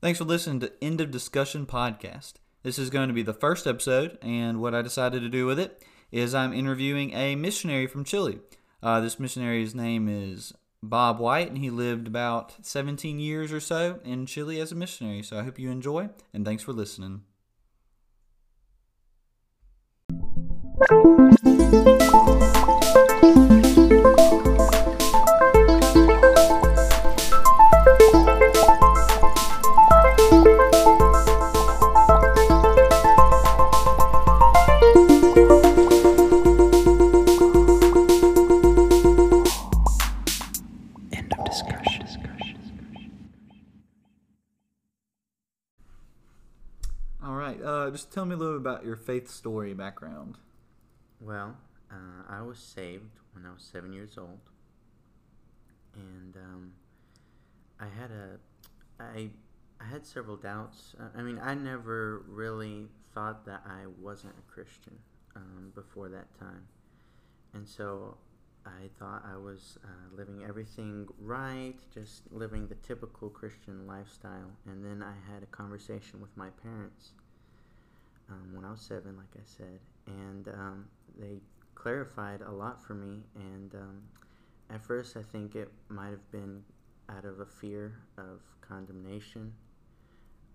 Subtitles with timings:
[0.00, 2.34] Thanks for listening to End of Discussion podcast.
[2.62, 5.58] This is going to be the first episode, and what I decided to do with
[5.58, 8.38] it is I'm interviewing a missionary from Chile.
[8.82, 14.00] Uh, this missionary's name is Bob White, and he lived about 17 years or so
[14.02, 15.22] in Chile as a missionary.
[15.22, 17.20] So I hope you enjoy, and thanks for listening.
[48.10, 50.36] Tell me a little bit about your faith story background.
[51.20, 51.56] Well,
[51.90, 54.40] uh, I was saved when I was seven years old,
[55.94, 56.72] and um,
[57.78, 58.38] I had a,
[59.00, 59.30] I,
[59.80, 60.94] I had several doubts.
[60.98, 64.98] Uh, I mean, I never really thought that I wasn't a Christian
[65.36, 66.66] um, before that time,
[67.54, 68.16] and so
[68.66, 74.50] I thought I was uh, living everything right, just living the typical Christian lifestyle.
[74.66, 77.12] And then I had a conversation with my parents
[78.30, 81.40] um, when I was seven, like I said, and um, they
[81.74, 83.22] clarified a lot for me.
[83.34, 84.02] And um,
[84.70, 86.62] at first, I think it might have been
[87.08, 89.52] out of a fear of condemnation,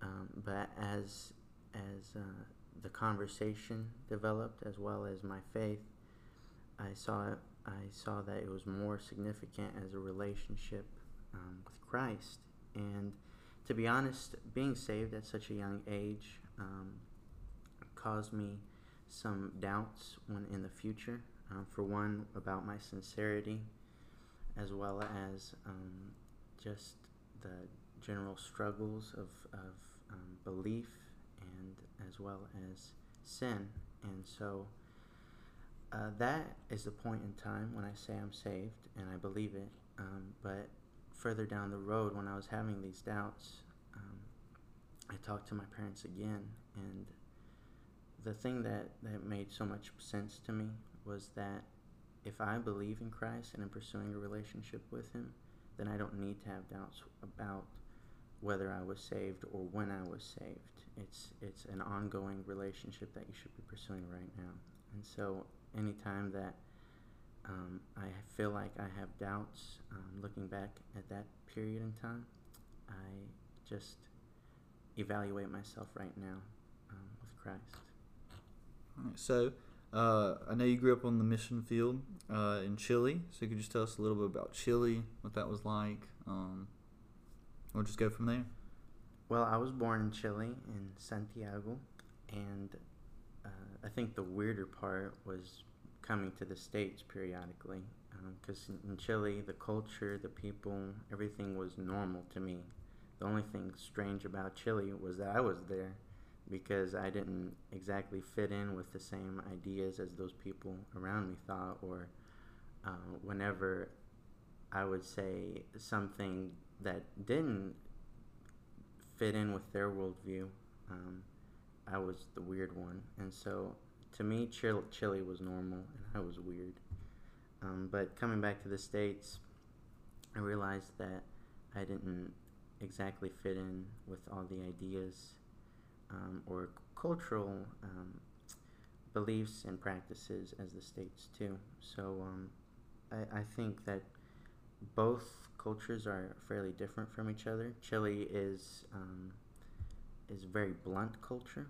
[0.02, 1.32] um, but as
[1.74, 2.44] as uh,
[2.82, 5.82] the conversation developed, as well as my faith,
[6.78, 7.38] I saw it.
[7.66, 10.86] I saw that it was more significant as a relationship
[11.34, 12.38] um, with Christ.
[12.74, 13.12] And
[13.66, 16.92] to be honest, being saved at such a young age um,
[18.06, 18.50] caused me
[19.08, 21.20] some doubts when in the future.
[21.50, 23.60] Uh, for one, about my sincerity,
[24.60, 25.00] as well
[25.32, 25.92] as um,
[26.62, 26.94] just
[27.40, 27.68] the
[28.04, 29.74] general struggles of, of
[30.10, 30.88] um, belief
[31.40, 31.76] and
[32.08, 32.40] as well
[32.72, 32.90] as
[33.24, 33.68] sin.
[34.02, 34.66] And so
[35.92, 39.54] uh, that is the point in time when I say I'm saved and I believe
[39.54, 39.68] it.
[39.98, 40.68] Um, but
[41.12, 43.62] further down the road, when I was having these doubts,
[43.94, 44.18] um,
[45.10, 46.42] I talked to my parents again,
[46.74, 47.06] and
[48.26, 50.66] the thing that, that made so much sense to me
[51.04, 51.62] was that
[52.24, 55.32] if I believe in Christ and am pursuing a relationship with Him,
[55.78, 57.64] then I don't need to have doubts about
[58.40, 60.58] whether I was saved or when I was saved.
[60.96, 64.52] It's it's an ongoing relationship that you should be pursuing right now.
[64.94, 65.46] And so,
[65.78, 66.54] anytime that
[67.44, 72.26] um, I feel like I have doubts, um, looking back at that period in time,
[72.88, 72.92] I
[73.68, 73.98] just
[74.98, 76.38] evaluate myself right now
[76.90, 77.85] um, with Christ.
[79.14, 79.52] So
[79.92, 82.02] uh, I know you grew up on the mission field
[82.32, 83.22] uh, in Chile.
[83.30, 86.08] So could you just tell us a little bit about Chile, what that was like?
[86.26, 86.68] Um,
[87.72, 88.44] we'll just go from there.
[89.28, 91.78] Well, I was born in Chile, in Santiago,
[92.32, 92.76] and
[93.44, 93.48] uh,
[93.84, 95.64] I think the weirder part was
[96.02, 97.80] coming to the States periodically.
[98.40, 102.58] Because in, in Chile, the culture, the people, everything was normal to me.
[103.18, 105.92] The only thing strange about Chile was that I was there
[106.50, 111.34] because I didn't exactly fit in with the same ideas as those people around me
[111.46, 112.08] thought, or
[112.86, 112.90] uh,
[113.22, 113.90] whenever
[114.72, 116.50] I would say something
[116.82, 117.74] that didn't
[119.16, 120.46] fit in with their worldview,
[120.90, 121.22] um,
[121.90, 123.02] I was the weird one.
[123.18, 123.74] And so
[124.16, 126.74] to me, Chile, was normal and I was weird.
[127.62, 129.38] Um, but coming back to the States,
[130.34, 131.22] I realized that
[131.74, 132.32] I didn't
[132.80, 135.34] exactly fit in with all the ideas
[136.10, 138.20] um, or cultural um,
[139.12, 141.56] beliefs and practices as the States too.
[141.80, 142.50] So um,
[143.12, 144.02] I, I think that
[144.94, 147.72] both cultures are fairly different from each other.
[147.80, 149.32] Chile is um,
[150.28, 151.66] is very blunt culture,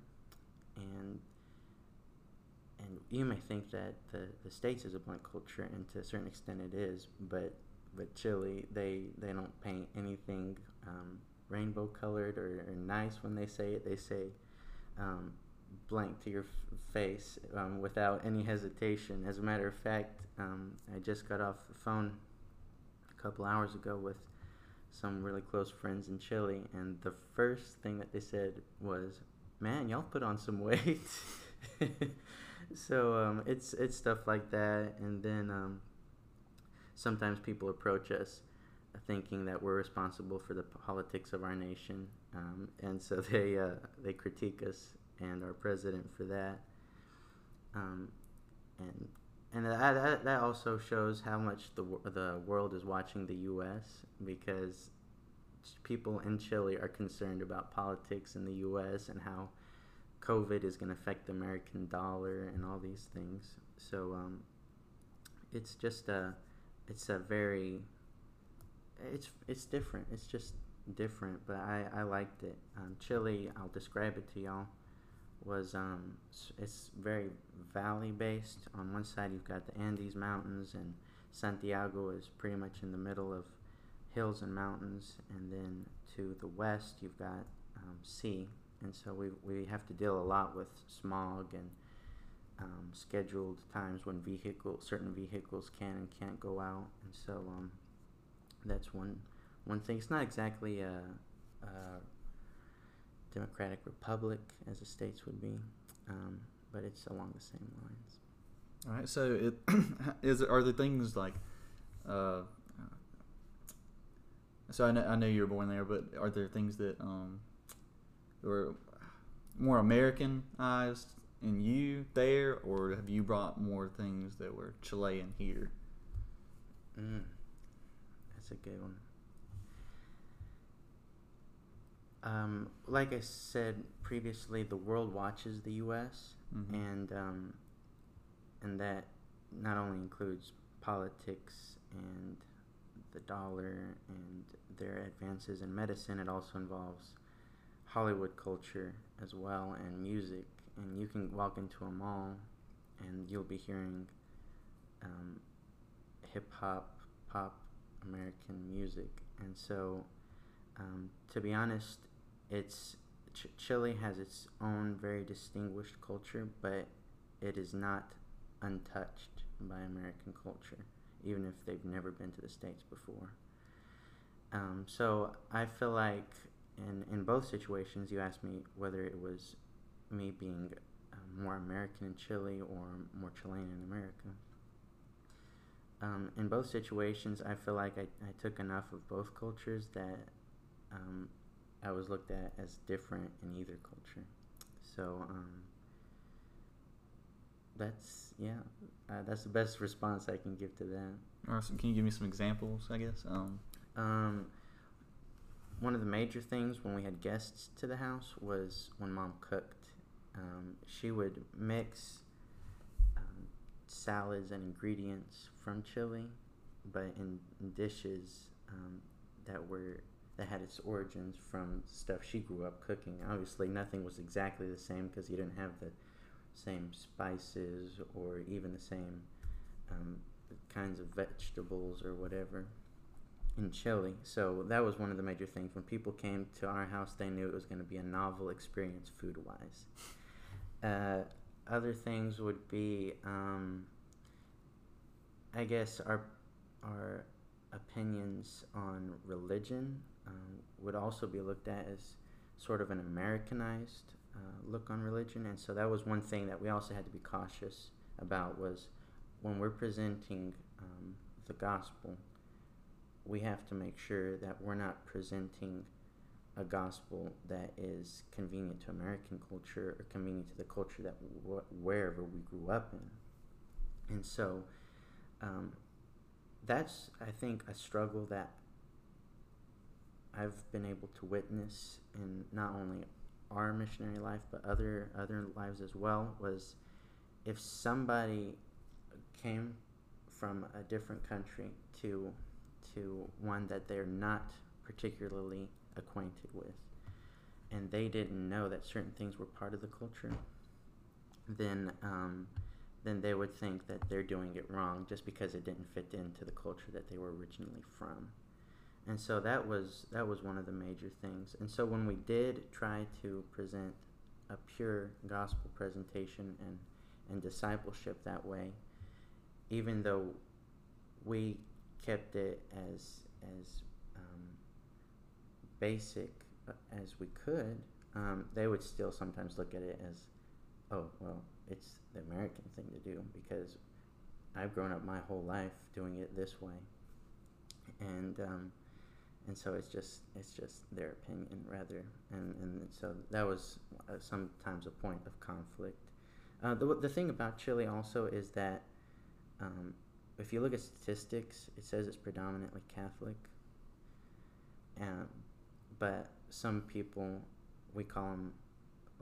[0.76, 1.19] and
[2.78, 6.04] and you may think that the, the states is a blunt culture, and to a
[6.04, 7.52] certain extent it is, but
[7.96, 13.46] but Chile they they don't paint anything um, rainbow colored or, or, nice when they
[13.46, 13.84] say it.
[13.84, 14.28] They say
[14.98, 15.32] um,
[15.88, 19.25] blank to your f- face um, without any hesitation.
[19.28, 22.12] As a matter of fact, um, I just got off the phone
[23.10, 24.16] a couple hours ago with
[24.90, 29.20] some really close friends in Chile, and the first thing that they said was,
[29.60, 31.00] "Man, y'all put on some weight."
[32.75, 35.81] so um, it's it's stuff like that, and then um,
[36.94, 38.40] sometimes people approach us
[39.06, 43.70] thinking that we're responsible for the politics of our nation, um, and so they uh,
[44.02, 46.58] they critique us and our president for that.
[47.75, 48.08] Um,
[48.78, 49.08] and
[49.54, 54.04] and that, that also shows how much the the world is watching the U.S.
[54.25, 54.90] because
[55.82, 59.08] people in Chile are concerned about politics in the U.S.
[59.08, 59.49] and how
[60.20, 63.54] COVID is going to affect the American dollar and all these things.
[63.76, 64.40] So um,
[65.52, 66.34] it's just a,
[66.88, 67.81] it's a very,
[69.12, 70.06] it's it's different.
[70.12, 70.54] It's just
[70.94, 72.56] different, but I I liked it.
[72.76, 74.66] Um, Chile, I'll describe it to y'all.
[75.44, 76.16] Was um,
[76.58, 77.31] it's very
[77.72, 78.60] valley based.
[78.76, 80.94] On one side, you've got the Andes Mountains, and
[81.31, 83.44] Santiago is pretty much in the middle of
[84.14, 85.84] hills and mountains, and then
[86.16, 87.44] to the west, you've got
[87.76, 88.49] um, sea,
[88.82, 91.70] and so we we have to deal a lot with smog and
[92.58, 97.70] um, scheduled times when vehicle certain vehicles can and can't go out, and so um,
[98.66, 99.18] that's one
[99.64, 99.98] one thing.
[99.98, 101.00] It's not exactly a,
[101.62, 101.66] a
[103.34, 104.38] democratic republic
[104.70, 105.58] as the states would be,
[106.08, 106.38] um,
[106.72, 108.18] but it's along the same lines.
[108.88, 109.08] All right.
[109.08, 109.32] So
[109.68, 109.74] it
[110.22, 110.42] is.
[110.42, 111.34] Are there things like?
[112.08, 112.42] Uh,
[114.70, 117.40] so I know, I know you were born there, but are there things that um,
[118.42, 118.74] were
[119.58, 121.08] more Americanized
[121.42, 125.70] in you there, or have you brought more things that were Chilean here?
[126.98, 127.22] Mm,
[128.50, 128.96] a good one.
[132.22, 136.34] Um, like I said previously, the world watches the U.S.
[136.54, 136.72] Mhm.
[136.75, 137.54] and um,
[138.62, 139.04] and that
[139.52, 142.37] not only includes politics and
[143.12, 144.44] the dollar and
[144.76, 147.12] their advances in medicine, it also involves
[147.84, 150.44] Hollywood culture as well and music.
[150.76, 152.34] And you can walk into a mall
[153.00, 154.06] and you'll be hearing
[155.02, 155.40] um,
[156.32, 156.90] hip hop,
[157.31, 157.56] pop,
[158.08, 159.11] American music.
[159.41, 160.05] And so,
[160.79, 161.99] um, to be honest,
[162.50, 162.97] it's
[163.35, 166.87] Ch- Chile has its own very distinguished culture, but
[167.41, 168.12] it is not
[168.62, 170.85] untouched by American culture,
[171.25, 173.32] even if they've never been to the States before.
[174.52, 176.35] Um, so I feel like
[176.79, 179.56] in, in both situations, you asked me whether it was
[180.11, 180.70] me being
[181.12, 182.87] uh, more American in Chile or
[183.19, 184.29] more Chilean in America.
[186.02, 190.19] Um, in both situations, I feel like I, I took enough of both cultures that
[190.93, 191.28] um,
[191.82, 194.26] I was looked at as different in either culture.
[194.82, 195.48] So um,
[197.78, 198.50] that's yeah,
[199.10, 201.52] uh, that's the best response I can give to that.
[201.52, 201.78] Awesome.
[201.78, 202.88] can you give me some examples?
[202.90, 203.25] I guess.
[203.28, 203.58] Um,
[203.96, 204.46] Um,
[205.81, 209.34] one of the major things when we had guests to the house was when mom
[209.40, 209.88] cooked.
[210.34, 212.19] Um, she would mix
[213.87, 216.25] salads and ingredients from Chile,
[216.93, 217.38] but in,
[217.75, 219.00] dishes um,
[219.47, 220.00] that were
[220.37, 223.19] that had its origins from stuff she grew up cooking.
[223.31, 225.91] Obviously, nothing was exactly the same because you didn't have the
[226.53, 229.23] same spices or even the same
[229.91, 230.17] um,
[230.73, 232.67] kinds of vegetables or whatever
[233.56, 234.12] in Chile.
[234.23, 235.75] So that was one of the major things.
[235.75, 238.50] When people came to our house, they knew it was going to be a novel
[238.50, 239.85] experience food wise.
[240.83, 241.25] Uh,
[241.70, 243.84] other things would be, um,
[245.54, 246.22] I guess, our
[246.82, 247.24] our
[247.72, 252.14] opinions on religion um, would also be looked at as
[252.58, 256.60] sort of an Americanized uh, look on religion, and so that was one thing that
[256.60, 257.90] we also had to be cautious
[258.20, 258.86] about was
[259.42, 261.14] when we're presenting um,
[261.46, 262.16] the gospel
[263.26, 265.84] we have to make sure that we're not presenting
[266.58, 271.14] a gospel that is convenient to American culture or convenient to the culture that
[271.47, 274.14] wh- wherever we grew up in.
[274.14, 274.62] And so
[275.42, 275.73] um,
[276.66, 278.50] that's, I think, a struggle that
[280.38, 283.04] I've been able to witness in not only
[283.50, 286.75] our missionary life but other other lives as well was
[287.45, 288.49] if somebody
[289.40, 289.73] came
[290.28, 291.71] from a different country
[292.02, 292.33] to
[292.95, 294.50] to one that they're not
[294.85, 296.75] particularly acquainted with
[297.73, 300.33] and they didn't know that certain things were part of the culture
[301.49, 302.47] then um,
[303.07, 306.45] then they would think that they're doing it wrong just because it didn't fit into
[306.45, 308.29] the culture that they were originally from.
[309.07, 311.55] And so that was that was one of the major things.
[311.61, 313.95] And so when we did try to present
[314.50, 316.79] a pure gospel presentation and
[317.31, 318.71] and discipleship that way
[319.71, 320.26] even though
[321.25, 321.57] we
[322.05, 322.61] kept it
[322.93, 323.25] as
[323.61, 323.83] as
[325.80, 326.30] basic
[326.68, 327.78] uh, as we could
[328.14, 330.23] um, they would still sometimes look at it as
[330.90, 333.78] oh well it's the american thing to do because
[334.56, 336.78] i've grown up my whole life doing it this way.
[338.00, 338.71] And um,
[339.49, 342.04] and so it's just it's just their opinion rather.
[342.30, 343.78] And and so that was
[344.09, 345.99] uh, sometimes a point of conflict.
[346.62, 348.83] Uh, the, the thing about chile also is that
[349.61, 349.95] um,
[350.38, 353.37] if you look at statistics it says it's predominantly catholic.
[355.00, 355.26] Uh,
[355.99, 357.41] but some people
[357.95, 358.53] we call them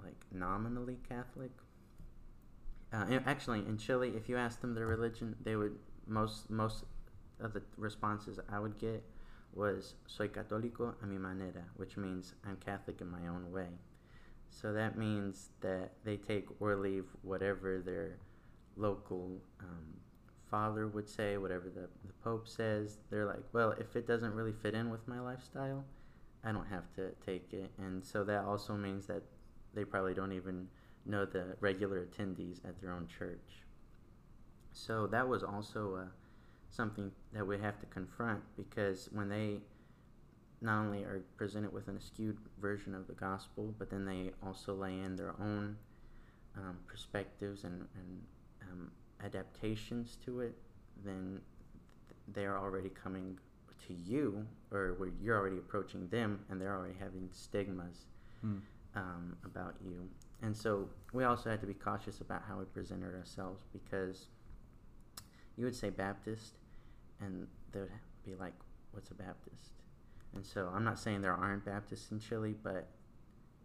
[0.02, 1.52] like nominally Catholic.
[2.92, 5.76] Uh, actually, in Chile, if you ask them their religion, they would
[6.06, 6.84] most most
[7.40, 9.02] of the responses I would get
[9.52, 13.68] was "Soy católico a mi manera," which means I'm Catholic in my own way.
[14.50, 18.18] So that means that they take or leave whatever their
[18.76, 19.94] local um,
[20.48, 22.98] father would say, whatever the, the Pope says.
[23.10, 25.84] They're like, well, if it doesn't really fit in with my lifestyle,
[26.44, 27.70] I don't have to take it.
[27.78, 29.22] And so that also means that
[29.74, 30.68] they probably don't even
[31.06, 33.64] know the regular attendees at their own church.
[34.72, 36.04] So that was also uh,
[36.70, 39.58] something that we have to confront because when they
[40.60, 44.74] not only are presented with an skewed version of the gospel, but then they also
[44.74, 45.76] lay in their own
[46.56, 48.20] um, perspectives and, and
[48.70, 48.90] um,
[49.22, 50.54] adaptations to it,
[51.04, 51.40] then
[52.28, 53.38] they're already coming
[53.86, 58.06] to you, or where you're already approaching them, and they're already having stigmas
[58.40, 58.58] Hmm.
[58.94, 60.08] um, about you.
[60.42, 64.26] And so we also had to be cautious about how we presented ourselves because
[65.56, 66.54] you would say Baptist,
[67.20, 67.90] and they would
[68.24, 68.54] be like,
[68.92, 69.72] "What's a Baptist?"
[70.34, 72.86] And so I'm not saying there aren't Baptists in Chile, but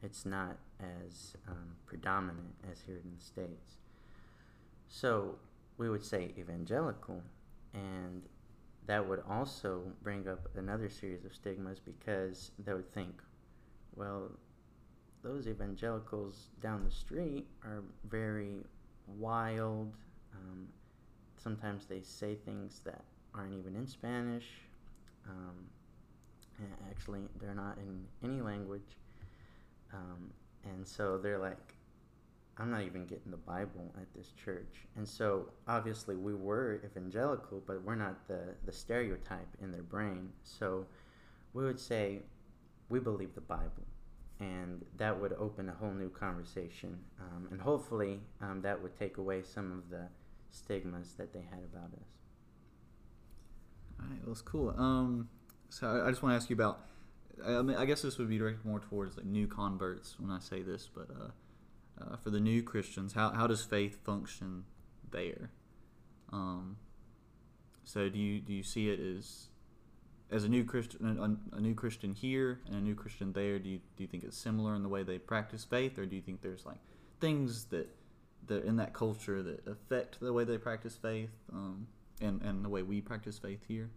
[0.02, 3.78] it's not as um, predominant as here in the States.
[4.88, 5.36] So
[5.78, 7.22] we would say evangelical,
[7.74, 8.24] and
[8.90, 13.22] that would also bring up another series of stigmas because they would think,
[13.96, 14.32] well,
[15.22, 18.66] those evangelicals down the street are very
[19.06, 19.94] wild.
[20.34, 20.66] Um,
[21.38, 23.04] sometimes they say things that
[23.36, 24.48] aren't even in Spanish.
[25.28, 25.68] Um,
[26.90, 28.98] actually, they're not in any language.
[29.94, 30.32] Um,
[30.64, 31.76] and so they're like,
[32.60, 34.88] I'm not even getting the Bible at this church.
[34.98, 40.30] And so obviously we were evangelical, but we're not the, the stereotype in their brain.
[40.44, 40.86] So
[41.54, 42.20] we would say,
[42.90, 43.86] we believe the Bible.
[44.40, 46.98] And that would open a whole new conversation.
[47.20, 50.08] Um, and hopefully um, that would take away some of the
[50.52, 52.08] stigmas that they had about us.
[54.00, 54.74] All right, well, it's cool.
[54.78, 55.30] Um,
[55.70, 56.86] so I, I just want to ask you about.
[57.46, 60.40] I mean, I guess this would be directed more towards like new converts when I
[60.40, 61.30] say this, but uh,
[62.02, 64.66] uh, for the new Christians, how how does faith function
[65.12, 65.52] there?
[66.32, 66.78] Um,
[67.84, 69.48] so do you do you see it as
[70.32, 73.60] as a new Christian a, a new Christian here and a new Christian there?
[73.60, 76.16] Do you do you think it's similar in the way they practice faith, or do
[76.16, 76.80] you think there's like
[77.20, 77.90] things that
[78.48, 81.32] that in that culture that affect the way they practice faith?
[81.52, 81.88] Um,
[82.22, 83.90] and, and the way we practice faith here?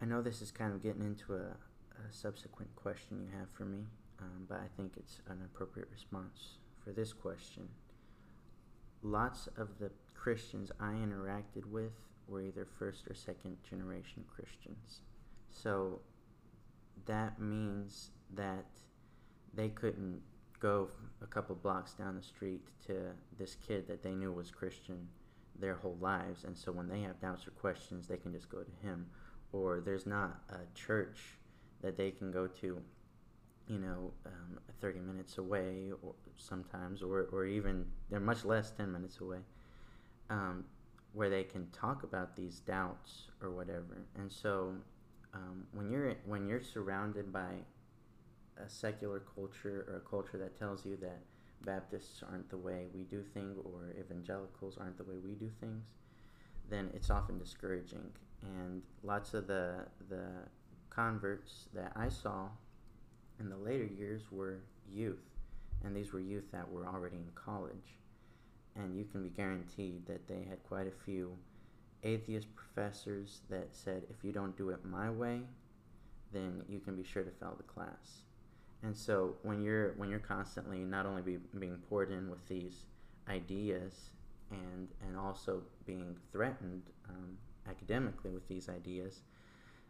[0.00, 3.64] I know this is kind of getting into a, a subsequent question you have for
[3.64, 3.84] me,
[4.22, 7.68] um, but I think it's an appropriate response for this question.
[9.02, 11.92] Lots of the Christians I interacted with
[12.28, 15.00] were either first or second generation Christians.
[15.50, 16.00] So
[17.06, 18.66] that means that
[19.54, 20.20] they couldn't
[20.60, 20.88] go
[21.20, 22.94] a couple blocks down the street to
[23.38, 25.08] this kid that they knew was Christian
[25.58, 28.62] their whole lives and so when they have doubts or questions they can just go
[28.62, 29.06] to him
[29.52, 31.18] or there's not a church
[31.82, 32.80] that they can go to
[33.68, 38.92] you know um, 30 minutes away or sometimes or, or even they're much less 10
[38.92, 39.38] minutes away
[40.30, 40.64] um,
[41.12, 44.72] where they can talk about these doubts or whatever and so
[45.34, 47.52] um, when you're when you're surrounded by
[48.64, 51.20] a secular culture or a culture that tells you that
[51.64, 55.92] Baptists aren't the way we do things or evangelicals aren't the way we do things,
[56.68, 58.10] then it's often discouraging.
[58.42, 60.26] And lots of the the
[60.90, 62.48] converts that I saw
[63.40, 64.60] in the later years were
[64.90, 65.22] youth,
[65.84, 67.98] and these were youth that were already in college.
[68.74, 71.36] And you can be guaranteed that they had quite a few
[72.02, 75.42] atheist professors that said, if you don't do it my way,
[76.32, 78.22] then you can be sure to fail the class.
[78.82, 82.86] And so when you're when you're constantly not only be, being poured in with these
[83.28, 84.10] ideas
[84.50, 89.20] and and also being threatened um, academically with these ideas,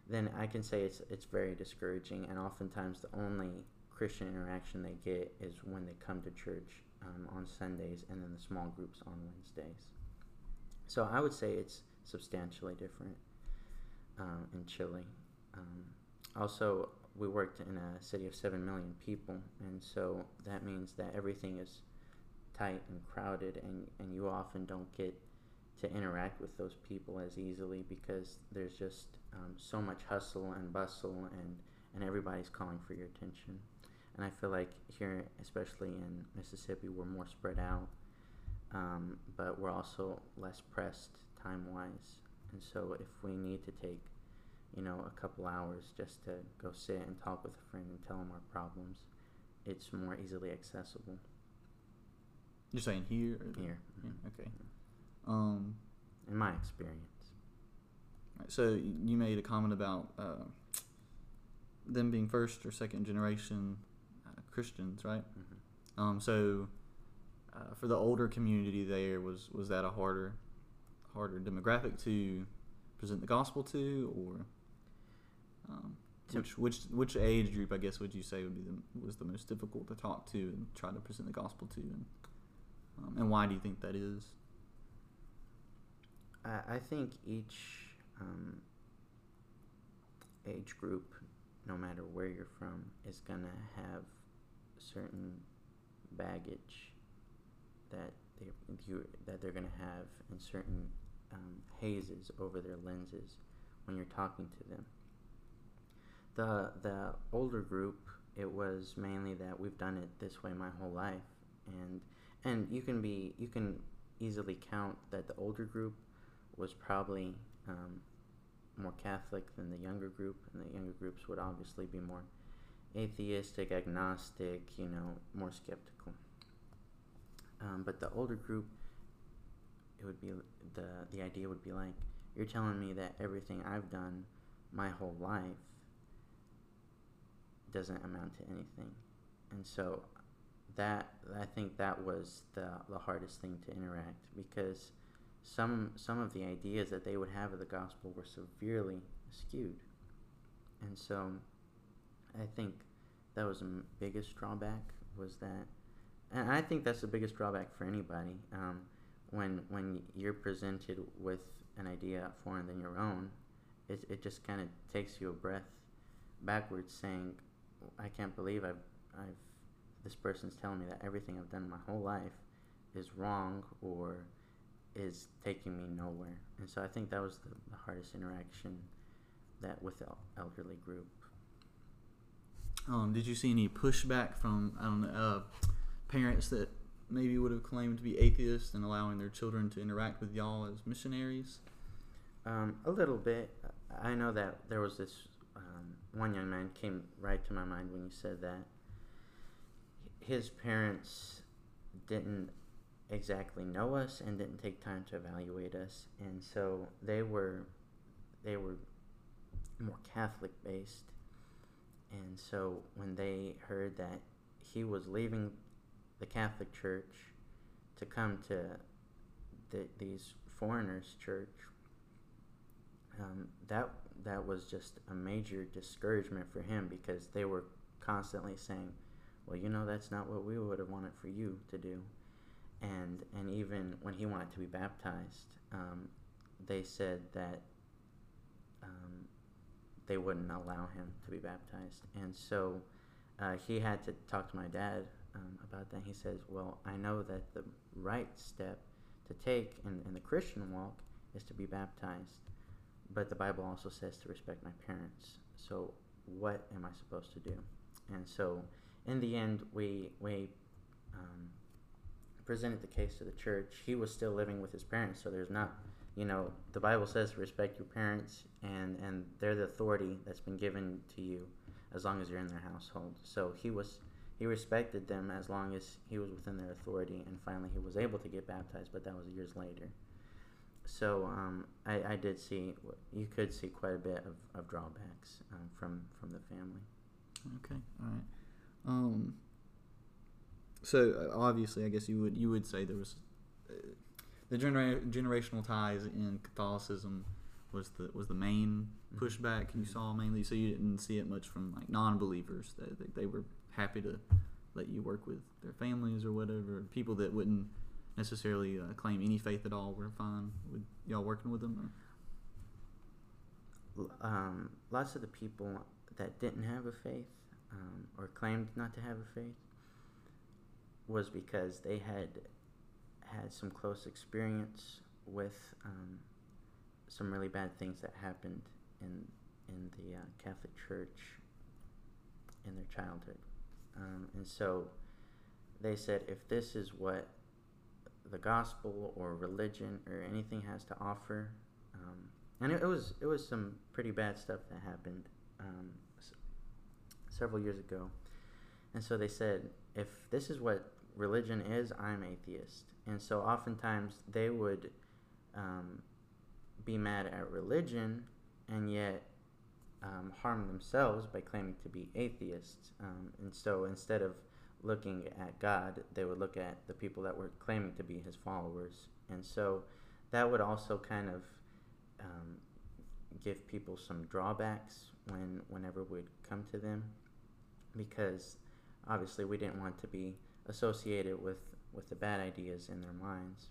[0.09, 2.27] then I can say it's it's very discouraging.
[2.29, 3.51] And oftentimes the only
[3.89, 8.31] Christian interaction they get is when they come to church um, on Sundays and then
[8.35, 9.87] the small groups on Wednesdays.
[10.87, 13.15] So I would say it's substantially different
[14.19, 15.03] um, in Chile.
[15.53, 15.83] Um,
[16.35, 21.13] also, we worked in a city of 7 million people, and so that means that
[21.15, 21.81] everything is
[22.57, 25.13] tight and crowded, and, and you often don't get
[25.81, 30.71] to interact with those people as easily because there's just um, so much hustle and
[30.71, 31.57] bustle, and,
[31.95, 33.59] and everybody's calling for your attention.
[34.15, 37.87] And I feel like here, especially in Mississippi, we're more spread out,
[38.73, 41.11] um, but we're also less pressed
[41.41, 42.19] time wise.
[42.51, 43.99] And so if we need to take
[44.75, 47.99] you know, a couple hours just to go sit and talk with a friend and
[48.07, 48.97] tell them our problems.
[49.65, 51.17] It's more easily accessible
[52.71, 53.35] You're saying here?
[53.35, 54.49] Or here, Yeah, okay.
[55.27, 55.75] Um,
[56.27, 57.12] in my experience.
[58.47, 60.43] So you made a comment about uh,
[61.87, 63.77] them being first or second generation
[64.27, 65.23] uh, Christians, right?
[65.35, 66.67] hmm Um, so
[67.55, 70.33] uh, for the older community there, was was that a harder
[71.13, 72.45] harder demographic to
[72.97, 74.45] present the gospel to, or
[75.69, 75.95] um,
[76.31, 79.25] which which which age group I guess would you say would be the was the
[79.25, 82.05] most difficult to talk to and try to present the gospel to, and
[82.97, 84.23] um, and why do you think that is?
[86.45, 87.82] I, I think each
[88.19, 88.57] um,
[90.47, 91.13] age group,
[91.67, 94.03] no matter where you're from, is gonna have
[94.77, 95.33] certain
[96.17, 96.91] baggage
[97.91, 98.47] that they
[98.87, 100.87] you that they're gonna have and certain
[101.33, 103.37] um, hazes over their lenses
[103.85, 104.85] when you're talking to them.
[106.35, 107.99] The the older group,
[108.35, 111.13] it was mainly that we've done it this way my whole life,
[111.67, 112.01] and
[112.43, 113.79] and you can be you can
[114.19, 115.93] easily count that the older group
[116.57, 117.33] was probably
[117.67, 117.99] um,
[118.77, 122.23] more Catholic than the younger group, and the younger groups would obviously be more
[122.95, 126.13] atheistic, agnostic, you know, more skeptical.
[127.61, 128.65] Um, but the older group,
[129.99, 130.33] it would be
[130.75, 131.93] the the idea would be like
[132.35, 134.25] you're telling me that everything I've done
[134.73, 135.43] my whole life
[137.71, 138.91] doesn't amount to anything,
[139.51, 140.01] and so
[140.75, 141.07] that
[141.39, 144.91] I think that was the the hardest thing to interact because
[145.43, 149.79] some some of the ideas that they would have of the gospel were severely skewed,
[150.81, 151.31] and so
[152.35, 152.73] I think
[153.35, 154.81] that was the biggest drawback
[155.17, 155.65] was that,
[156.31, 158.37] and I think that's the biggest drawback for anybody.
[158.53, 158.81] Um,
[159.31, 161.39] when when you're presented with
[161.77, 163.29] an idea foreign than your own,
[163.89, 165.69] it it just kind of takes you a breath
[166.41, 167.33] backwards, saying,
[167.99, 168.83] "I can't believe I've
[169.17, 169.35] I've
[170.03, 172.33] this person's telling me that everything I've done my whole life
[172.95, 174.17] is wrong or
[174.95, 178.77] is taking me nowhere." And so I think that was the, the hardest interaction
[179.61, 181.07] that with the elderly group.
[182.87, 185.39] Um, did you see any pushback from I don't know uh,
[186.09, 186.69] parents that
[187.09, 190.65] maybe would have claimed to be atheists and allowing their children to interact with y'all
[190.65, 191.59] as missionaries?
[192.45, 193.49] Um, a little bit.
[194.01, 195.13] I know that there was this
[195.55, 198.63] um, one young man came right to my mind when you said that.
[200.19, 201.41] His parents
[202.07, 202.49] didn't
[203.09, 207.65] exactly know us and didn't take time to evaluate us, and so they were
[208.43, 208.75] they were
[209.79, 211.11] more Catholic based,
[212.11, 214.19] and so when they heard that
[214.59, 215.51] he was leaving
[216.19, 217.13] the Catholic Church
[217.97, 218.63] to come to
[219.71, 221.49] the, these foreigners' church,
[223.19, 223.89] um, that
[224.23, 227.65] that was just a major discouragement for him because they were
[227.99, 228.91] constantly saying,
[229.45, 232.01] "Well, you know, that's not what we would have wanted for you to do,"
[232.83, 236.07] and and even when he wanted to be baptized, um,
[236.67, 237.61] they said that
[238.83, 239.13] um,
[240.07, 242.81] they wouldn't allow him to be baptized, and so
[243.39, 245.03] uh, he had to talk to my dad
[245.35, 246.01] um, about that.
[246.05, 247.63] He says, "Well, I know that the
[247.95, 248.79] right step
[249.27, 250.97] to take in, in the Christian walk
[251.35, 252.39] is to be baptized."
[253.13, 255.39] but the Bible also says to respect my parents.
[255.55, 255.93] So
[256.25, 257.55] what am I supposed to do?
[258.13, 258.61] And so
[259.07, 260.49] in the end, we we
[261.13, 261.49] um,
[262.45, 263.73] presented the case to the church.
[263.85, 265.73] He was still living with his parents, so there's not,
[266.15, 270.57] you know, the Bible says respect your parents, and and they're the authority that's been
[270.57, 271.47] given to you
[271.93, 273.13] as long as you're in their household.
[273.23, 273.99] So he was.
[274.39, 277.95] He respected them as long as he was within their authority, and finally he was
[277.95, 279.87] able to get baptized, but that was years later
[280.85, 282.73] so um, I, I did see
[283.11, 286.81] you could see quite a bit of, of drawbacks um, from from the family.
[287.63, 288.23] Okay, all right.
[288.87, 289.33] Um,
[290.83, 293.15] so uh, obviously, I guess you would you would say there was
[293.69, 293.73] uh,
[294.49, 297.25] the genera- generational ties in Catholicism
[297.71, 299.19] was the was the main Mhm.
[299.19, 299.87] pushback you Mhm.
[299.93, 300.43] saw mainly.
[300.43, 302.75] So you didn't see it much from like non-believers.
[302.77, 304.19] That they, they were happy to
[304.75, 306.83] let you work with their families or whatever.
[306.91, 307.67] People that wouldn't
[308.17, 311.91] necessarily uh, claim any faith at all were fine with y'all working with them.
[314.21, 315.79] Um, lots of the people
[316.17, 317.27] that didn't have a faith
[317.71, 319.55] um, or claimed not to have a faith
[321.07, 322.29] was because they had
[323.21, 326.19] had some close experience with um,
[327.07, 328.61] some really bad things that happened
[329.01, 329.23] in
[329.69, 331.17] in the uh, Catholic Church
[332.67, 333.37] in their childhood,
[333.97, 334.83] um, and so
[335.81, 337.27] they said if this is what
[338.31, 341.49] the gospel or religion or anything has to offer,
[341.95, 342.17] um,
[342.61, 345.23] and it, it was it was some pretty bad stuff that happened
[345.59, 345.89] um,
[346.19, 346.33] s-
[347.29, 348.09] several years ago.
[348.93, 352.83] And so they said, if this is what religion is, I'm atheist.
[353.07, 354.89] And so oftentimes they would
[355.55, 356.01] um,
[356.85, 358.23] be mad at religion
[358.69, 359.23] and yet
[360.01, 362.91] um, harm themselves by claiming to be atheists.
[363.01, 364.33] Um, and so instead of
[364.81, 368.35] looking at God, they would look at the people that were claiming to be his
[368.35, 369.07] followers.
[369.29, 369.83] And so
[370.31, 371.41] that would also kind of
[372.19, 372.55] um,
[373.43, 377.03] give people some drawbacks when whenever we'd come to them
[377.95, 378.57] because
[379.09, 380.35] obviously we didn't want to be
[380.67, 381.57] associated with,
[381.93, 383.67] with the bad ideas in their minds.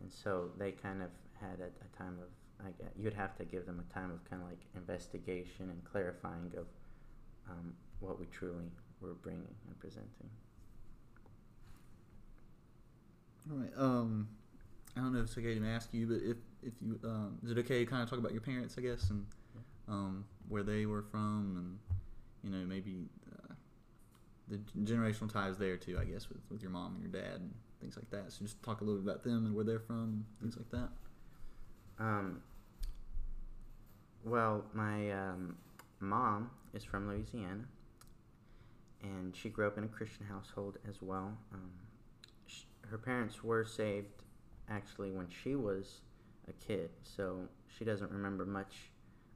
[0.00, 3.44] And so they kind of had a, a time of, I guess, you'd have to
[3.44, 6.66] give them a time of kind of like investigation and clarifying of
[7.50, 10.30] um, what we truly were bringing and presenting.
[13.50, 13.72] All right.
[13.76, 14.28] Um,
[14.96, 17.52] I don't know if it's okay to ask you, but if if you um, is
[17.52, 19.24] it okay to kind of talk about your parents, I guess, and
[19.88, 21.78] um, where they were from, and
[22.42, 23.19] you know maybe uh,
[24.50, 27.54] the generational ties there too, I guess, with with your mom and your dad and
[27.80, 28.32] things like that.
[28.32, 30.88] So just talk a little bit about them and where they're from, things like that.
[31.98, 32.42] Um,
[34.24, 35.56] well, my um,
[36.00, 37.64] mom is from Louisiana,
[39.02, 41.32] and she grew up in a Christian household as well.
[41.54, 41.70] Um,
[42.46, 44.24] sh- her parents were saved
[44.68, 46.00] actually when she was
[46.48, 48.90] a kid, so she doesn't remember much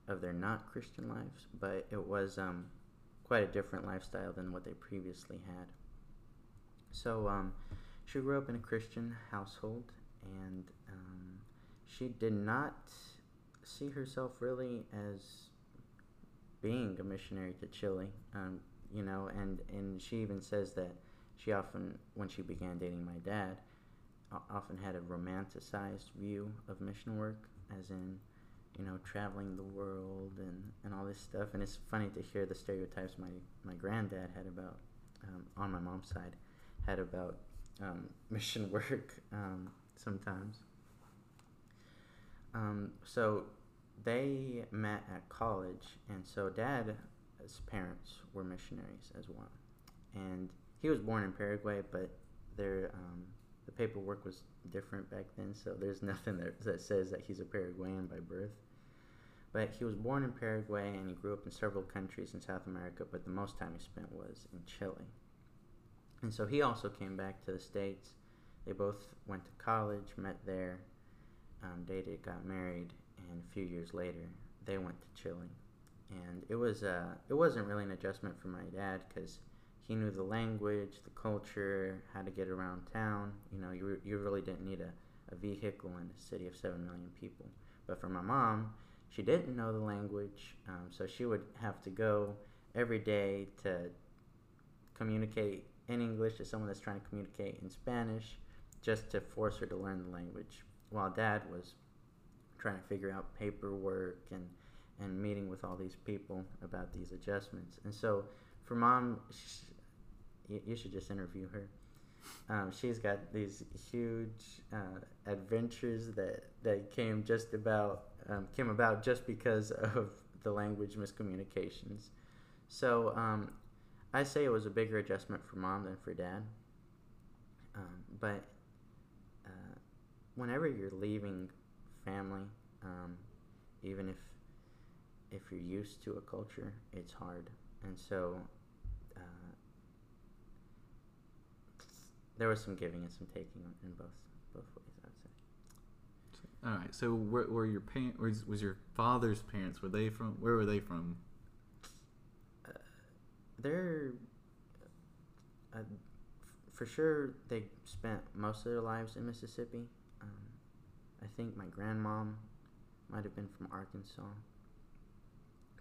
[0.08, 2.66] of their not Christian lives, but it was um,
[3.24, 5.66] quite a different lifestyle than what they previously had.
[6.92, 7.52] So um,
[8.04, 9.84] she grew up in a Christian household,
[10.22, 11.38] and um,
[11.86, 12.74] she did not
[13.64, 15.50] see herself really as
[16.62, 18.06] being a missionary to Chile.
[18.34, 18.60] Um,
[18.94, 20.94] you know, and and she even says that
[21.36, 23.56] she often, when she began dating my dad,
[24.50, 28.18] often had a romanticized view of mission work, as in,
[28.78, 31.48] you know, traveling the world and, and all this stuff.
[31.54, 33.28] And it's funny to hear the stereotypes my,
[33.64, 34.76] my granddad had about,
[35.22, 36.36] um, on my mom's side,
[36.86, 37.36] had about
[37.82, 40.58] um, mission work um, sometimes.
[42.54, 43.44] Um, so
[44.04, 46.92] they met at college, and so dad's
[47.70, 49.50] parents were missionaries as well.
[50.14, 52.10] And he was born in Paraguay, but
[52.56, 53.24] their um,
[53.66, 57.44] the paperwork was different back then, so there's nothing that, that says that he's a
[57.44, 58.52] Paraguayan by birth.
[59.52, 62.66] But he was born in Paraguay and he grew up in several countries in South
[62.66, 65.06] America, but the most time he spent was in Chile.
[66.22, 68.10] And so he also came back to the States.
[68.66, 70.80] They both went to college, met there,
[71.62, 74.28] um, dated, got married, and a few years later
[74.64, 75.48] they went to Chile.
[76.10, 79.38] And it was uh, it wasn't really an adjustment for my dad because
[79.86, 83.32] he knew the language, the culture, how to get around town.
[83.52, 84.90] You know, you, you really didn't need a,
[85.32, 87.46] a vehicle in a city of 7 million people.
[87.86, 88.72] But for my mom,
[89.10, 92.34] she didn't know the language, um, so she would have to go
[92.74, 93.90] every day to
[94.94, 98.38] communicate in English to someone that's trying to communicate in Spanish
[98.82, 100.62] just to force her to learn the language.
[100.90, 101.74] While dad was
[102.58, 104.46] trying to figure out paperwork and,
[104.98, 107.78] and meeting with all these people about these adjustments.
[107.84, 108.24] And so
[108.64, 109.20] for mom,
[110.48, 111.68] you, you should just interview her.
[112.48, 119.02] Um, she's got these huge uh, adventures that, that came just about um, came about
[119.02, 120.10] just because of
[120.42, 122.08] the language miscommunications.
[122.68, 123.52] So um,
[124.14, 126.42] I say it was a bigger adjustment for mom than for dad.
[127.74, 128.42] Um, but
[129.46, 129.74] uh,
[130.36, 131.50] whenever you're leaving
[132.04, 132.42] family,
[132.84, 133.16] um,
[133.82, 134.16] even if
[135.30, 137.50] if you're used to a culture, it's hard.
[137.82, 138.36] And so
[139.16, 139.20] uh,
[142.38, 144.06] there was some giving and some taking in both
[144.54, 145.04] both ways.
[145.04, 146.70] I'd say.
[146.70, 146.94] All right.
[146.94, 148.18] So where were your parents?
[148.18, 149.82] Was, was your father's parents?
[149.82, 150.36] Were they from?
[150.40, 151.16] Where were they from?
[153.58, 154.12] They're
[155.74, 155.78] uh,
[156.74, 159.86] for sure they spent most of their lives in Mississippi.
[160.20, 160.28] Um,
[161.22, 162.34] I think my grandmom
[163.10, 164.22] might have been from Arkansas,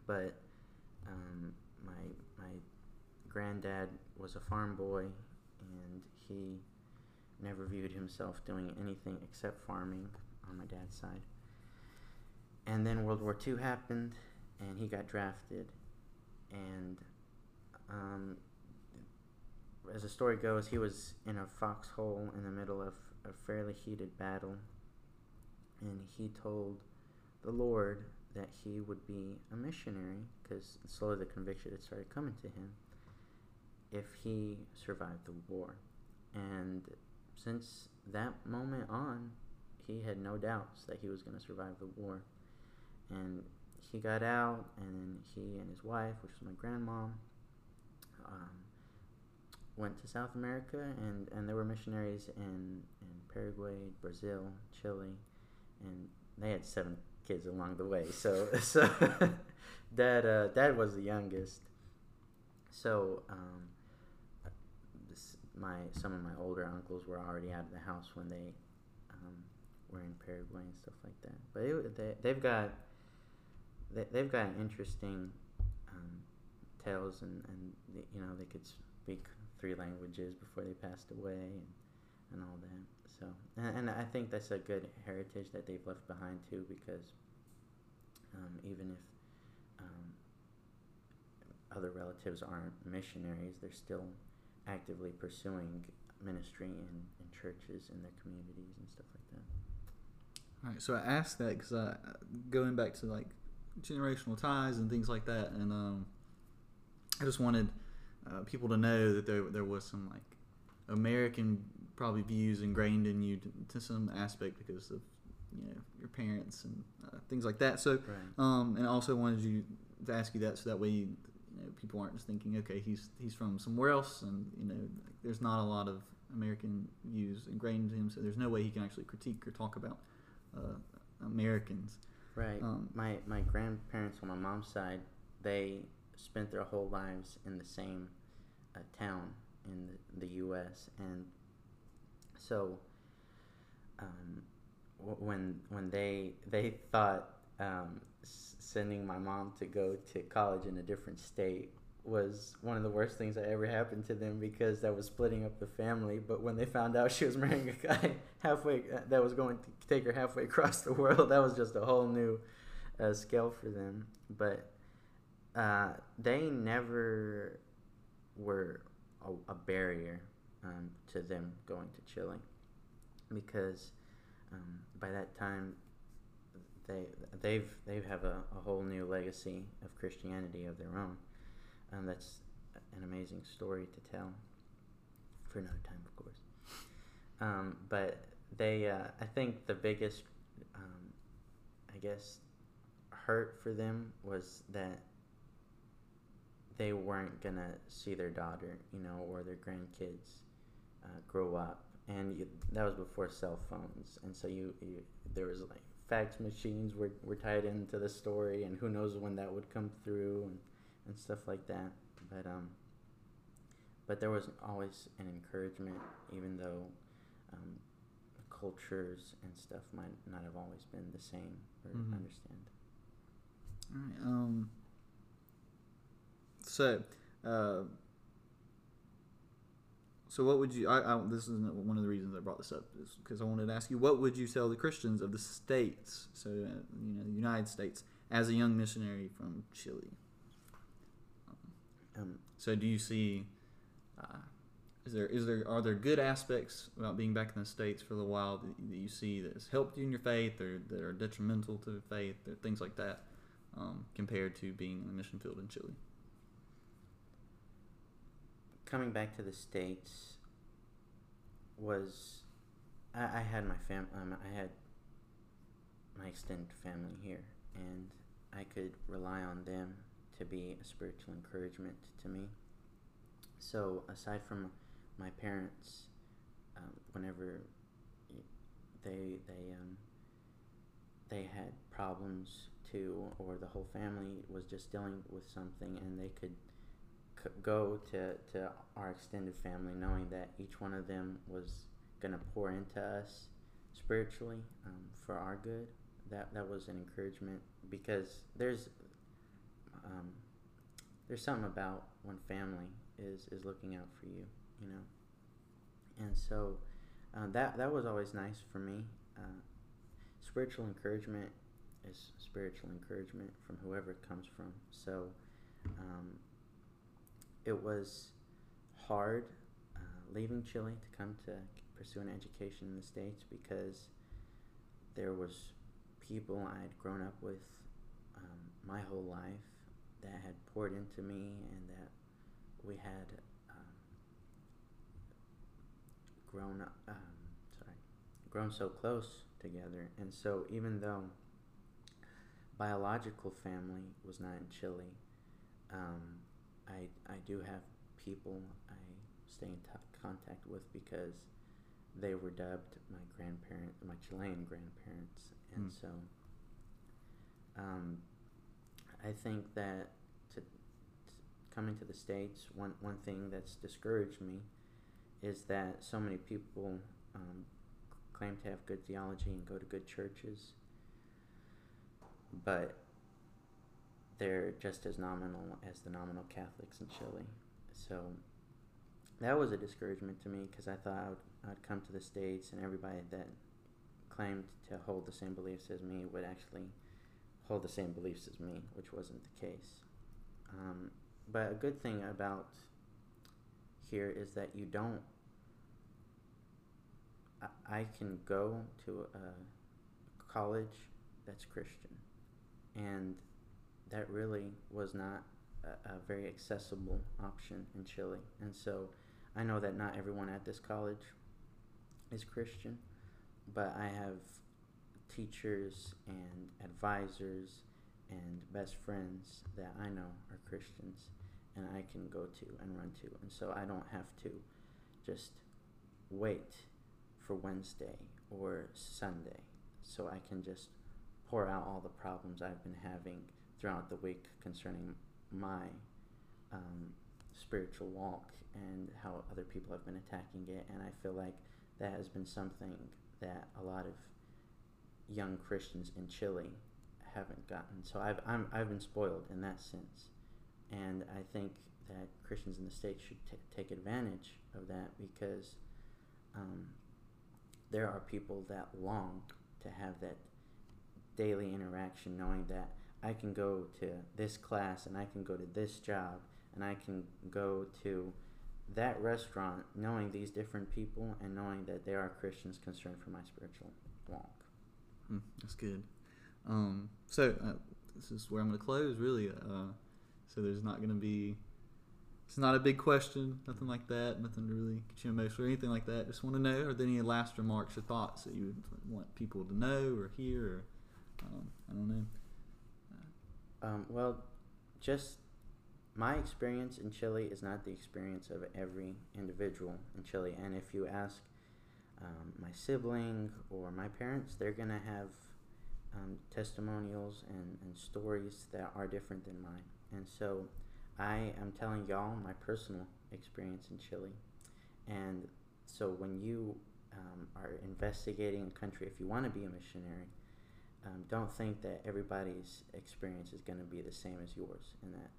[0.08, 0.34] but
[1.08, 1.54] um,
[1.86, 1.92] my
[2.38, 2.52] my
[3.28, 5.06] granddad was a farm boy,
[5.72, 6.60] and he
[7.42, 10.08] never viewed himself doing anything except farming
[10.50, 11.22] on my dad's side.
[12.66, 14.14] And then World War II happened,
[14.60, 15.68] and he got drafted,
[16.52, 16.98] and
[17.90, 18.38] um,
[19.94, 22.94] as the story goes, he was in a foxhole in the middle of
[23.26, 24.56] a fairly heated battle,
[25.82, 26.80] and he told
[27.44, 32.34] the Lord that he would be a missionary because slowly the conviction had started coming
[32.42, 32.70] to him
[33.94, 35.76] if he survived the war.
[36.34, 36.84] And
[37.36, 39.32] since that moment on,
[39.86, 42.24] he had no doubts that he was going to survive the war.
[43.10, 43.44] and
[43.92, 47.12] he got out, and he and his wife, which was my grandmom,
[48.26, 48.50] um,
[49.78, 54.48] went to South America, and, and there were missionaries in, in Paraguay, Brazil,
[54.82, 55.14] Chile,
[55.84, 56.08] and
[56.40, 58.06] they had seven kids along the way.
[58.12, 58.90] So so
[59.96, 61.62] dad uh, dad was the youngest.
[62.72, 63.70] So um,
[65.60, 68.54] my some of my older uncles were already out of the house when they
[69.12, 69.36] um,
[69.92, 71.38] were in Paraguay and stuff like that.
[71.54, 72.70] But it, they they've got
[73.96, 75.30] they, they've got interesting
[75.90, 76.12] um,
[76.84, 77.74] tales and and
[78.14, 79.26] you know they could speak
[79.60, 81.68] three languages before they passed away and,
[82.34, 82.86] and all that.
[83.20, 87.06] So and, and I think that's a good heritage that they've left behind too because
[88.36, 89.04] um, even if
[89.80, 90.06] um,
[91.76, 94.06] other relatives aren't missionaries, they're still
[94.68, 95.84] actively pursuing
[96.24, 100.66] ministry in, in churches in their communities and stuff like that.
[100.66, 101.96] All right, so I asked that because I
[102.50, 103.28] going back to like
[103.82, 106.06] generational ties and things like that, and um,
[107.20, 107.68] I just wanted
[108.30, 110.24] uh, people to know that there there was some like
[110.90, 111.64] American
[111.96, 115.02] probably views ingrained in you to, to some aspect because of
[115.56, 117.80] you know your parents and uh, things like that.
[117.80, 118.18] So, Right.
[118.38, 119.64] um, and I also wanted you
[120.08, 121.10] to ask you that so that way you,
[121.56, 124.76] you know, people aren't just thinking, okay, he's he's from somewhere else, and you know,
[125.24, 126.02] there's not a lot of
[126.34, 129.76] American views ingrained in him, so there's no way he can actually critique or talk
[129.76, 129.98] about
[130.58, 130.76] uh,
[131.26, 131.98] Americans.
[132.36, 132.62] Right.
[132.62, 135.00] Um, my my grandparents on my mom's side,
[135.44, 135.78] they
[136.16, 138.10] spent their whole lives in the same
[138.76, 139.34] uh, town
[139.66, 140.90] in the, the U.S.
[140.98, 141.26] and
[142.38, 142.78] so
[144.00, 144.42] um,
[145.00, 150.66] w- when when they they thought um, s- sending my mom to go to college
[150.66, 151.72] in a different state
[152.06, 155.46] was one of the worst things that ever happened to them because that was splitting
[155.46, 156.20] up the family.
[156.20, 159.58] But when they found out she was marrying a guy halfway uh, that was going
[159.58, 162.40] to take her halfway across the world, that was just a whole new
[163.00, 164.06] uh, scale for them.
[164.38, 164.66] But
[165.56, 167.60] uh, they never
[168.36, 168.82] were
[169.26, 170.22] a, a barrier
[170.64, 172.38] um, to them going to Chile
[173.34, 173.92] because
[174.52, 175.74] um, by that time
[176.88, 177.06] they
[177.42, 181.18] they've they have a, a whole new legacy of Christianity of their own.
[181.92, 182.40] Um, that's
[182.96, 184.30] an amazing story to tell
[185.50, 186.38] for another time, of course.
[187.42, 188.18] Um, but
[188.58, 190.24] they, uh, I think the biggest,
[190.76, 191.14] um,
[191.94, 192.38] I guess,
[193.10, 195.00] hurt for them was that
[196.78, 200.42] they weren't gonna see their daughter, you know, or their grandkids
[201.04, 205.04] uh, grow up, and you, that was before cell phones, and so you, you
[205.36, 209.36] there was like fax machines were, were tied into the story, and who knows when
[209.38, 210.58] that would come through, and,
[211.08, 211.92] and stuff like that.
[212.30, 212.70] But um,
[214.08, 215.98] but there was always an encouragement,
[216.36, 216.84] even though
[217.54, 217.80] um,
[218.50, 222.14] cultures and stuff might not have always been the same or Mhm.
[222.14, 222.70] understand.
[223.94, 224.26] All right.
[224.26, 224.70] Um.
[226.66, 227.04] So,
[227.46, 227.84] uh,
[230.34, 230.90] so what would you?
[230.90, 233.46] I, I this is one of the reasons I brought this up is because I
[233.46, 236.54] wanted to ask you what would you tell the Christians of the states, so uh,
[237.00, 240.10] you know the United States, as a young missionary from Chile.
[242.18, 243.46] Um, So do you see?
[244.20, 244.38] Uh,
[245.06, 248.16] is there is there are there good aspects about being back in the states for
[248.16, 250.82] a little while that, that you see that has helped you in your faith or
[250.90, 253.20] that are detrimental to faith or things like that
[253.78, 255.94] um, compared to being in the mission field in Chile?
[258.94, 260.34] Coming back to the states
[261.80, 262.44] was
[263.16, 264.70] I, I had my fam um, I had
[266.16, 267.44] my extended family here
[267.76, 268.08] and
[268.56, 269.96] I could rely on them
[270.38, 272.42] to be a spiritual encouragement to me.
[273.58, 274.70] So aside from
[275.18, 276.04] my parents,
[276.78, 277.62] um, whenever
[279.04, 279.98] they they um,
[281.30, 286.30] they had problems too, or the whole family was just dealing with something, and they
[286.40, 286.54] could
[287.62, 291.72] go to, to our extended family knowing that each one of them was
[292.22, 293.48] going to pour into us
[293.94, 294.94] spiritually um,
[295.26, 295.88] for our good.
[296.32, 298.90] That that was an encouragement because there's
[300.06, 300.30] um,
[301.28, 302.88] there's something about when family
[303.20, 304.46] is is looking out for you
[304.84, 306.26] you know?
[306.26, 306.78] And so
[307.36, 309.04] uh, that that was always nice for me.
[309.38, 309.60] Uh,
[310.42, 311.50] spiritual encouragement
[312.10, 314.72] is spiritual encouragement from whoever it comes from.
[314.92, 315.24] So
[316.00, 316.28] um,
[317.66, 318.28] it was
[319.08, 319.46] hard
[319.96, 320.00] uh,
[320.34, 321.52] leaving Chile to come to
[321.96, 324.08] pursue an education in the States because
[325.16, 325.72] there was
[326.28, 327.62] people I had grown up with
[328.38, 329.64] um, my whole life
[330.22, 332.10] that had poured into me and that
[332.84, 333.28] we had
[333.70, 333.86] um,
[336.52, 337.16] grown up, um,
[337.78, 337.98] sorry,
[338.50, 340.10] grown so close together.
[340.20, 341.24] And so even though
[342.78, 345.12] biological family was not in Chile.
[345.92, 346.43] Um,
[346.88, 347.82] I I do have
[348.24, 348.96] people I
[349.50, 349.80] stay in
[350.22, 351.34] contact with because
[352.20, 355.90] they were dubbed my grandparent, my Chilean grandparents, and Hmm.
[355.90, 356.08] so
[357.78, 358.18] um,
[359.24, 360.10] I think that
[360.54, 360.66] to, to
[361.74, 364.62] coming to the states, one one thing that's discouraged me
[365.42, 367.00] is that so many people
[367.36, 367.66] um,
[368.32, 370.74] claim to have good theology and go to good churches,
[372.66, 372.96] but
[374.44, 377.46] they're just as nominal as the nominal Catholics in Chile.
[377.94, 378.20] So
[379.40, 381.38] that was a discouragement to me because I thought I would,
[381.72, 383.48] I'd come to the States and everybody that
[384.30, 386.88] claimed to hold the same beliefs as me would actually
[387.70, 390.02] hold the same beliefs as me, which wasn't the case.
[390.78, 391.10] Um,
[391.50, 392.68] but a good thing about
[394.12, 395.22] here is that you don't.
[397.62, 398.76] I, I can go
[399.06, 401.08] to a college
[401.46, 402.10] that's Christian,
[402.98, 403.36] and
[404.14, 405.44] that really was not
[405.84, 408.38] a, a very accessible option in Chile.
[408.62, 409.10] And so
[409.56, 411.26] I know that not everyone at this college
[412.32, 412.98] is Christian,
[413.74, 414.38] but I have
[415.36, 417.82] teachers and advisors
[418.30, 421.30] and best friends that I know are Christians
[421.76, 423.28] and I can go to and run to.
[423.42, 424.52] And so I don't have to
[425.26, 425.52] just
[426.30, 426.76] wait
[427.40, 428.16] for Wednesday
[428.52, 429.60] or Sunday.
[430.04, 430.90] So I can just
[431.50, 433.42] pour out all the problems I've been having
[433.84, 435.14] throughout the week concerning
[435.52, 435.82] my
[436.72, 437.04] um,
[437.60, 440.86] spiritual walk and how other people have been attacking it.
[440.90, 441.54] And I feel like
[442.00, 442.96] that has been something
[443.42, 444.14] that a lot of
[445.36, 446.70] young Christians in Chile
[447.36, 448.02] haven't gotten.
[448.04, 450.30] So I've I'm, I've been spoiled in that sense,
[450.94, 451.74] and I think
[452.08, 455.76] that Christians in the states should t- take advantage of that because
[456.56, 456.86] um,
[457.92, 459.42] there are people that long
[459.82, 460.38] to have that
[461.36, 462.90] daily interaction, knowing that
[463.24, 466.42] I can go to this class and I can go to this job
[466.76, 468.34] and I can go to
[468.96, 473.40] that restaurant, knowing these different people and knowing that they are Christians concerned for my
[473.46, 473.92] spiritual
[474.28, 474.64] walk.
[475.28, 476.04] Hmm, that's good.
[476.68, 477.74] Um, so uh,
[478.16, 479.18] this is where I'm going to close.
[479.18, 479.92] Really, uh,
[480.48, 481.58] so there's not going to be.
[482.46, 485.68] It's not a big question, nothing like that, nothing to really get you emotional or
[485.70, 486.28] anything like that.
[486.28, 489.34] Just want to know: Are there any last remarks or thoughts that you would want
[489.36, 490.66] people to know or hear?
[490.66, 490.84] Or
[491.42, 492.26] um, I don't know.
[493.84, 494.38] Um, well,
[495.02, 495.40] just
[496.16, 500.54] my experience in Chile is not the experience of every individual in Chile.
[500.64, 501.42] And if you ask
[502.24, 505.28] um, my sibling or my parents, they're going to have
[506.16, 509.84] um, testimonials and, and stories that are different than mine.
[510.16, 510.66] And so
[511.20, 514.30] I am telling y'all my personal experience in Chile.
[515.08, 515.48] And
[515.86, 516.76] so when you
[517.12, 520.28] um, are investigating a country, if you want to be a missionary,
[521.06, 525.12] um, don't think that everybody's experience is going to be the same as yours in
[525.12, 525.32] that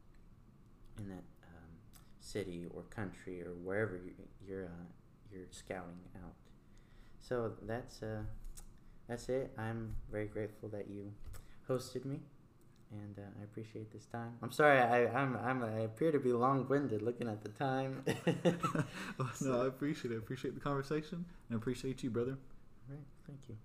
[0.98, 1.70] in that um,
[2.20, 4.12] city or country or wherever you,
[4.46, 4.86] you're uh,
[5.32, 6.34] you're scouting out.
[7.20, 8.22] So that's uh,
[9.08, 9.52] that's it.
[9.58, 11.12] I'm very grateful that you
[11.68, 12.20] hosted me,
[12.90, 14.34] and uh, I appreciate this time.
[14.42, 18.04] I'm sorry I I'm, I'm I appear to be long winded looking at the time.
[19.40, 20.16] no, I appreciate it.
[20.16, 22.36] I appreciate the conversation and I appreciate you, brother.
[22.90, 23.56] All right, thank you.